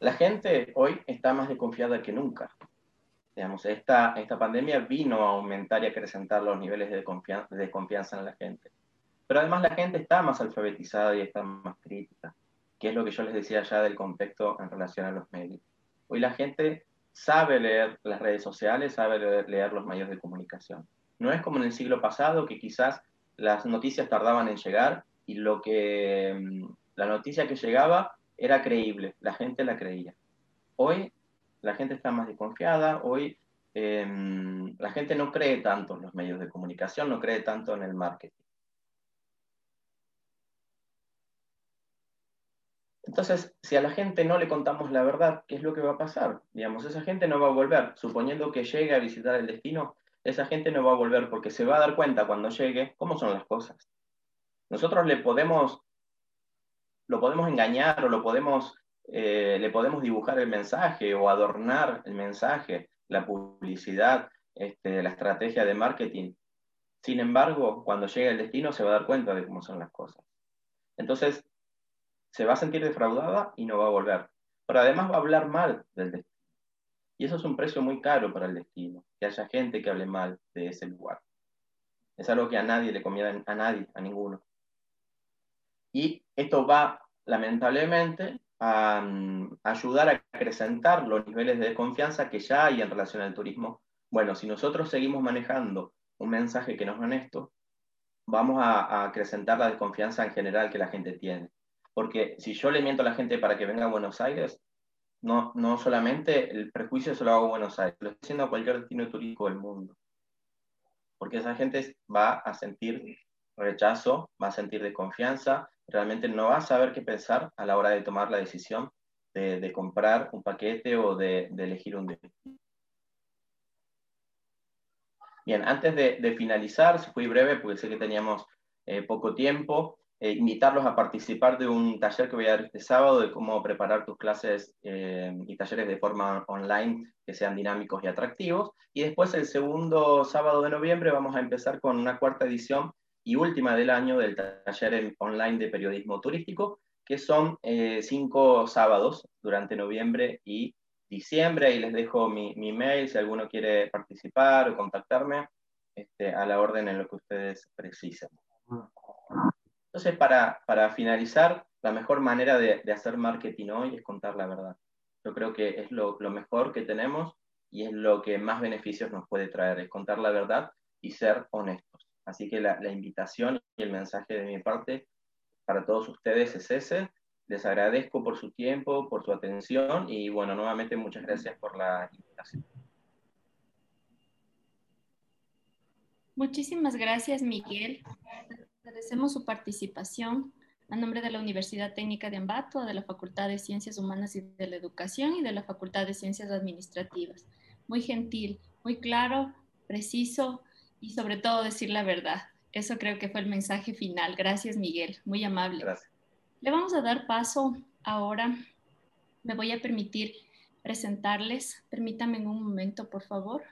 La 0.00 0.14
gente 0.14 0.72
hoy 0.74 1.00
está 1.06 1.32
más 1.32 1.48
desconfiada 1.48 2.02
que 2.02 2.12
nunca. 2.12 2.50
Digamos, 3.36 3.64
esta, 3.66 4.14
esta 4.14 4.38
pandemia 4.38 4.80
vino 4.80 5.22
a 5.24 5.30
aumentar 5.30 5.84
y 5.84 5.86
acrecentar 5.86 6.42
los 6.42 6.58
niveles 6.58 6.90
de, 6.90 7.04
confianza, 7.04 7.54
de 7.54 7.70
confianza 7.70 8.18
en 8.18 8.24
la 8.24 8.32
gente. 8.34 8.70
Pero 9.26 9.40
además 9.40 9.62
la 9.62 9.74
gente 9.74 9.98
está 9.98 10.20
más 10.20 10.40
alfabetizada 10.40 11.14
y 11.14 11.20
está 11.20 11.42
más 11.42 11.76
crítica, 11.80 12.34
que 12.82 12.88
es 12.88 12.96
lo 12.96 13.04
que 13.04 13.12
yo 13.12 13.22
les 13.22 13.32
decía 13.32 13.62
ya 13.62 13.80
del 13.80 13.94
contexto 13.94 14.60
en 14.60 14.68
relación 14.68 15.06
a 15.06 15.12
los 15.12 15.30
medios. 15.30 15.60
Hoy 16.08 16.18
la 16.18 16.32
gente 16.32 16.84
sabe 17.12 17.60
leer 17.60 18.00
las 18.02 18.20
redes 18.20 18.42
sociales, 18.42 18.94
sabe 18.94 19.20
leer, 19.46 19.72
los 19.72 19.86
medios 19.86 20.10
de 20.10 20.18
comunicación. 20.18 20.88
No 21.20 21.30
es 21.32 21.40
como 21.42 21.58
en 21.58 21.62
el 21.62 21.72
siglo 21.72 22.00
pasado 22.00 22.44
que 22.44 22.58
quizás 22.58 23.00
las 23.36 23.66
noticias 23.66 24.08
tardaban 24.08 24.48
en 24.48 24.56
llegar 24.56 25.04
y 25.26 25.34
lo 25.34 25.62
que 25.62 26.34
mm, 26.36 26.72
la 26.96 27.06
noticia 27.06 27.46
que 27.46 27.54
llegaba 27.54 28.16
era 28.36 28.62
creíble, 28.62 29.14
la 29.20 29.34
gente 29.34 29.62
la 29.62 29.78
creía. 29.78 30.12
Hoy 30.74 31.12
la 31.60 31.76
gente 31.76 31.94
está 31.94 32.10
más 32.10 32.26
desconfiada, 32.26 33.00
hoy 33.04 33.38
em, 33.74 34.74
la 34.80 34.90
gente 34.90 35.14
no 35.14 35.30
cree 35.30 35.58
tanto 35.58 35.94
en 35.94 36.02
los 36.02 36.16
medios 36.16 36.40
de 36.40 36.48
comunicación, 36.48 37.10
no 37.10 37.20
cree 37.20 37.42
tanto 37.42 37.76
en 37.76 37.84
el 37.84 37.94
marketing. 37.94 38.42
Entonces, 43.12 43.54
si 43.62 43.76
a 43.76 43.82
la 43.82 43.90
gente 43.90 44.24
no 44.24 44.38
le 44.38 44.48
contamos 44.48 44.90
la 44.90 45.02
verdad, 45.02 45.44
¿qué 45.46 45.56
es 45.56 45.62
lo 45.62 45.74
que 45.74 45.82
va 45.82 45.92
a 45.92 45.98
pasar? 45.98 46.40
Digamos, 46.54 46.86
esa 46.86 47.02
gente 47.02 47.28
no 47.28 47.38
va 47.38 47.48
a 47.48 47.52
volver. 47.52 47.92
Suponiendo 47.94 48.50
que 48.50 48.64
llegue 48.64 48.94
a 48.94 49.00
visitar 49.00 49.34
el 49.34 49.46
destino, 49.46 49.98
esa 50.24 50.46
gente 50.46 50.70
no 50.70 50.82
va 50.82 50.92
a 50.92 50.96
volver 50.96 51.28
porque 51.28 51.50
se 51.50 51.66
va 51.66 51.76
a 51.76 51.80
dar 51.80 51.94
cuenta 51.94 52.26
cuando 52.26 52.48
llegue 52.48 52.94
cómo 52.96 53.18
son 53.18 53.34
las 53.34 53.44
cosas. 53.44 53.76
Nosotros 54.70 55.04
le 55.04 55.18
podemos, 55.18 55.82
lo 57.06 57.20
podemos 57.20 57.50
engañar 57.50 58.02
o 58.02 58.08
lo 58.08 58.22
podemos 58.22 58.74
eh, 59.08 59.58
le 59.60 59.68
podemos 59.68 60.00
dibujar 60.00 60.38
el 60.38 60.48
mensaje 60.48 61.12
o 61.14 61.28
adornar 61.28 62.00
el 62.06 62.14
mensaje, 62.14 62.88
la 63.08 63.26
publicidad, 63.26 64.30
este, 64.54 65.02
la 65.02 65.10
estrategia 65.10 65.66
de 65.66 65.74
marketing. 65.74 66.32
Sin 67.02 67.20
embargo, 67.20 67.84
cuando 67.84 68.06
llegue 68.06 68.30
al 68.30 68.38
destino 68.38 68.72
se 68.72 68.84
va 68.84 68.88
a 68.88 68.98
dar 69.00 69.06
cuenta 69.06 69.34
de 69.34 69.44
cómo 69.44 69.60
son 69.60 69.80
las 69.80 69.90
cosas. 69.90 70.24
Entonces, 70.96 71.44
se 72.32 72.44
va 72.44 72.54
a 72.54 72.56
sentir 72.56 72.82
defraudada 72.82 73.52
y 73.56 73.66
no 73.66 73.78
va 73.78 73.86
a 73.86 73.90
volver. 73.90 74.30
Pero 74.66 74.80
además 74.80 75.10
va 75.10 75.16
a 75.16 75.18
hablar 75.18 75.48
mal 75.48 75.84
del 75.94 76.12
destino. 76.12 76.32
Y 77.18 77.24
eso 77.26 77.36
es 77.36 77.44
un 77.44 77.56
precio 77.56 77.82
muy 77.82 78.00
caro 78.00 78.32
para 78.32 78.46
el 78.46 78.54
destino, 78.54 79.04
que 79.20 79.26
haya 79.26 79.46
gente 79.48 79.82
que 79.82 79.90
hable 79.90 80.06
mal 80.06 80.40
de 80.54 80.68
ese 80.68 80.86
lugar. 80.86 81.20
Es 82.16 82.28
algo 82.28 82.48
que 82.48 82.56
a 82.56 82.62
nadie 82.62 82.92
le 82.92 83.02
conviene, 83.02 83.42
a 83.46 83.54
nadie, 83.54 83.86
a 83.94 84.00
ninguno. 84.00 84.42
Y 85.92 86.24
esto 86.34 86.66
va, 86.66 87.00
lamentablemente, 87.26 88.40
a, 88.58 89.00
mm, 89.00 89.58
ayudar 89.62 90.08
a 90.08 90.22
acrecentar 90.32 91.06
los 91.06 91.26
niveles 91.26 91.58
de 91.58 91.74
confianza 91.74 92.30
que 92.30 92.40
ya 92.40 92.66
hay 92.66 92.80
en 92.80 92.90
relación 92.90 93.22
al 93.22 93.34
turismo. 93.34 93.82
Bueno, 94.10 94.34
si 94.34 94.46
nosotros 94.46 94.88
seguimos 94.88 95.22
manejando 95.22 95.94
un 96.18 96.30
mensaje 96.30 96.76
que 96.76 96.86
no 96.86 96.92
es 96.94 97.00
honesto, 97.00 97.52
vamos 98.26 98.62
a, 98.62 99.04
acrecentar 99.04 99.58
la 99.58 99.68
desconfianza 99.68 100.24
en 100.24 100.32
general 100.32 100.70
que 100.70 100.78
la 100.78 100.88
gente 100.88 101.12
tiene. 101.12 101.50
Porque 101.94 102.36
si 102.38 102.54
yo 102.54 102.70
le 102.70 102.82
miento 102.82 103.02
a 103.02 103.04
la 103.04 103.14
gente 103.14 103.38
para 103.38 103.56
que 103.56 103.66
venga 103.66 103.84
a 103.84 103.90
Buenos 103.90 104.20
Aires, 104.20 104.60
no, 105.22 105.52
no 105.54 105.78
solamente 105.78 106.50
el 106.50 106.72
prejuicio 106.72 107.14
se 107.14 107.24
lo 107.24 107.32
hago 107.32 107.46
a 107.46 107.50
Buenos 107.50 107.78
Aires, 107.78 107.96
lo 108.00 108.10
estoy 108.10 108.26
haciendo 108.26 108.44
a 108.44 108.50
cualquier 108.50 108.80
destino 108.80 109.08
turístico 109.08 109.46
del 109.46 109.58
mundo. 109.58 109.94
Porque 111.18 111.38
esa 111.38 111.54
gente 111.54 111.96
va 112.14 112.34
a 112.34 112.54
sentir 112.54 113.16
rechazo, 113.56 114.30
va 114.42 114.48
a 114.48 114.52
sentir 114.52 114.82
desconfianza, 114.82 115.70
realmente 115.86 116.28
no 116.28 116.48
va 116.48 116.56
a 116.56 116.60
saber 116.60 116.92
qué 116.92 117.02
pensar 117.02 117.52
a 117.56 117.66
la 117.66 117.76
hora 117.76 117.90
de 117.90 118.02
tomar 118.02 118.30
la 118.30 118.38
decisión 118.38 118.90
de, 119.34 119.72
comprar 119.72 120.28
un 120.32 120.42
paquete 120.42 120.96
o 120.96 121.16
de, 121.16 121.46
elegir 121.56 121.96
un 121.96 122.06
destino. 122.06 122.58
Bien, 125.44 125.66
antes 125.66 125.94
de, 125.94 126.34
finalizar, 126.36 126.98
fui 127.12 127.26
breve 127.26 127.56
porque 127.56 127.78
sé 127.78 127.88
que 127.88 127.96
teníamos 127.96 128.46
eh, 128.86 129.02
poco 129.02 129.34
tiempo, 129.34 129.98
eh, 130.24 130.34
invitarlos 130.34 130.86
a 130.86 130.94
participar 130.94 131.58
de 131.58 131.66
un 131.66 131.98
taller 131.98 132.28
que 132.28 132.36
voy 132.36 132.46
a 132.46 132.50
dar 132.50 132.66
este 132.66 132.78
sábado 132.78 133.18
de 133.18 133.32
cómo 133.32 133.60
preparar 133.60 134.06
tus 134.06 134.16
clases 134.16 134.72
eh, 134.84 135.36
y 135.48 135.56
talleres 135.56 135.88
de 135.88 135.98
forma 135.98 136.44
online 136.46 137.12
que 137.26 137.34
sean 137.34 137.56
dinámicos 137.56 138.04
y 138.04 138.06
atractivos. 138.06 138.70
Y 138.94 139.02
después 139.02 139.34
el 139.34 139.46
segundo 139.46 140.24
sábado 140.24 140.62
de 140.62 140.70
noviembre 140.70 141.10
vamos 141.10 141.34
a 141.34 141.40
empezar 141.40 141.80
con 141.80 141.98
una 141.98 142.20
cuarta 142.20 142.46
edición 142.46 142.92
y 143.24 143.34
última 143.34 143.74
del 143.74 143.90
año 143.90 144.16
del 144.16 144.36
taller 144.36 145.12
online 145.18 145.58
de 145.58 145.70
periodismo 145.70 146.20
turístico, 146.20 146.78
que 147.04 147.18
son 147.18 147.58
eh, 147.60 148.00
cinco 148.00 148.68
sábados 148.68 149.26
durante 149.42 149.74
noviembre 149.74 150.40
y 150.44 150.72
diciembre. 151.10 151.66
Ahí 151.66 151.80
les 151.80 151.92
dejo 151.92 152.28
mi, 152.28 152.54
mi, 152.54 152.72
mail 152.72 153.08
si 153.08 153.18
alguno 153.18 153.48
quiere 153.48 153.90
participar 153.90 154.70
o 154.70 154.76
contactarme. 154.76 155.48
este, 155.96 156.32
a 156.32 156.46
la 156.46 156.60
orden 156.60 156.86
en 156.86 156.98
lo 156.98 157.08
que 157.08 157.16
ustedes 157.16 157.68
precisen. 157.74 158.28
Entonces, 159.92 160.16
para, 160.16 160.62
para 160.66 160.90
finalizar, 160.90 161.66
la 161.82 161.92
mejor 161.92 162.20
manera 162.20 162.56
de, 162.56 162.80
de, 162.82 162.92
hacer 162.92 163.18
marketing 163.18 163.68
hoy 163.68 163.96
es 163.96 164.02
contar 164.02 164.36
la 164.36 164.46
verdad. 164.46 164.76
Yo 165.22 165.34
creo 165.34 165.52
que 165.52 165.80
es 165.80 165.90
lo, 165.90 166.16
lo, 166.18 166.30
mejor 166.30 166.72
que 166.72 166.82
tenemos 166.82 167.34
y 167.70 167.84
es 167.84 167.92
lo 167.92 168.22
que 168.22 168.38
más 168.38 168.62
beneficios 168.62 169.12
nos 169.12 169.28
puede 169.28 169.48
traer, 169.48 169.80
es 169.80 169.90
contar 169.90 170.18
la 170.18 170.30
verdad 170.30 170.70
y 171.02 171.10
ser 171.10 171.46
honestos. 171.50 172.08
Así 172.24 172.48
que 172.48 172.60
la, 172.60 172.80
la 172.80 172.90
invitación 172.90 173.60
y 173.76 173.82
el 173.82 173.92
mensaje 173.92 174.34
de 174.34 174.44
mi 174.44 174.62
parte 174.62 175.06
para 175.66 175.84
todos 175.84 176.08
ustedes 176.08 176.54
es 176.54 176.70
ese. 176.70 177.10
Les 177.48 177.66
agradezco 177.66 178.24
por 178.24 178.38
su 178.38 178.50
tiempo, 178.52 179.10
por 179.10 179.24
su 179.24 179.32
atención 179.32 180.08
y 180.08 180.30
bueno, 180.30 180.54
nuevamente 180.54 180.96
muchas 180.96 181.24
gracias 181.24 181.58
por 181.58 181.76
la 181.76 182.08
invitación. 182.12 182.64
Muchísimas 186.34 186.96
gracias, 186.96 187.42
Miguel. 187.42 188.02
Agradecemos 188.92 189.32
su 189.32 189.46
participación 189.46 190.52
a 190.90 190.96
nombre 190.96 191.22
de 191.22 191.30
la 191.30 191.40
Universidad 191.40 191.94
Técnica 191.94 192.28
de 192.28 192.36
Ambato, 192.36 192.84
de 192.84 192.92
la 192.92 193.02
Facultad 193.02 193.48
de 193.48 193.58
Ciencias 193.58 193.96
Humanas 193.96 194.36
y 194.36 194.42
de 194.42 194.66
la 194.66 194.76
Educación 194.76 195.34
y 195.34 195.40
de 195.40 195.50
la 195.50 195.62
Facultad 195.62 196.06
de 196.06 196.12
Ciencias 196.12 196.50
Administrativas. 196.50 197.46
Muy 197.88 198.02
gentil, 198.02 198.60
muy 198.84 198.98
claro, 198.98 199.54
preciso 199.86 200.60
y 201.00 201.14
sobre 201.14 201.38
todo 201.38 201.62
decir 201.62 201.88
la 201.88 202.02
verdad. 202.02 202.42
Eso 202.72 202.98
creo 202.98 203.18
que 203.18 203.30
fue 203.30 203.40
el 203.40 203.46
mensaje 203.46 203.94
final. 203.94 204.36
Gracias, 204.36 204.76
Miguel. 204.76 205.16
Muy 205.24 205.42
amable. 205.42 205.84
Gracias. 205.84 206.10
Le 206.60 206.70
vamos 206.70 206.92
a 206.92 207.00
dar 207.00 207.26
paso 207.26 207.74
ahora. 208.04 208.54
Me 209.42 209.54
voy 209.54 209.72
a 209.72 209.80
permitir 209.80 210.34
presentarles. 210.82 211.82
Permítanme 211.88 212.46
un 212.46 212.62
momento, 212.62 213.08
por 213.08 213.22
favor. 213.22 213.62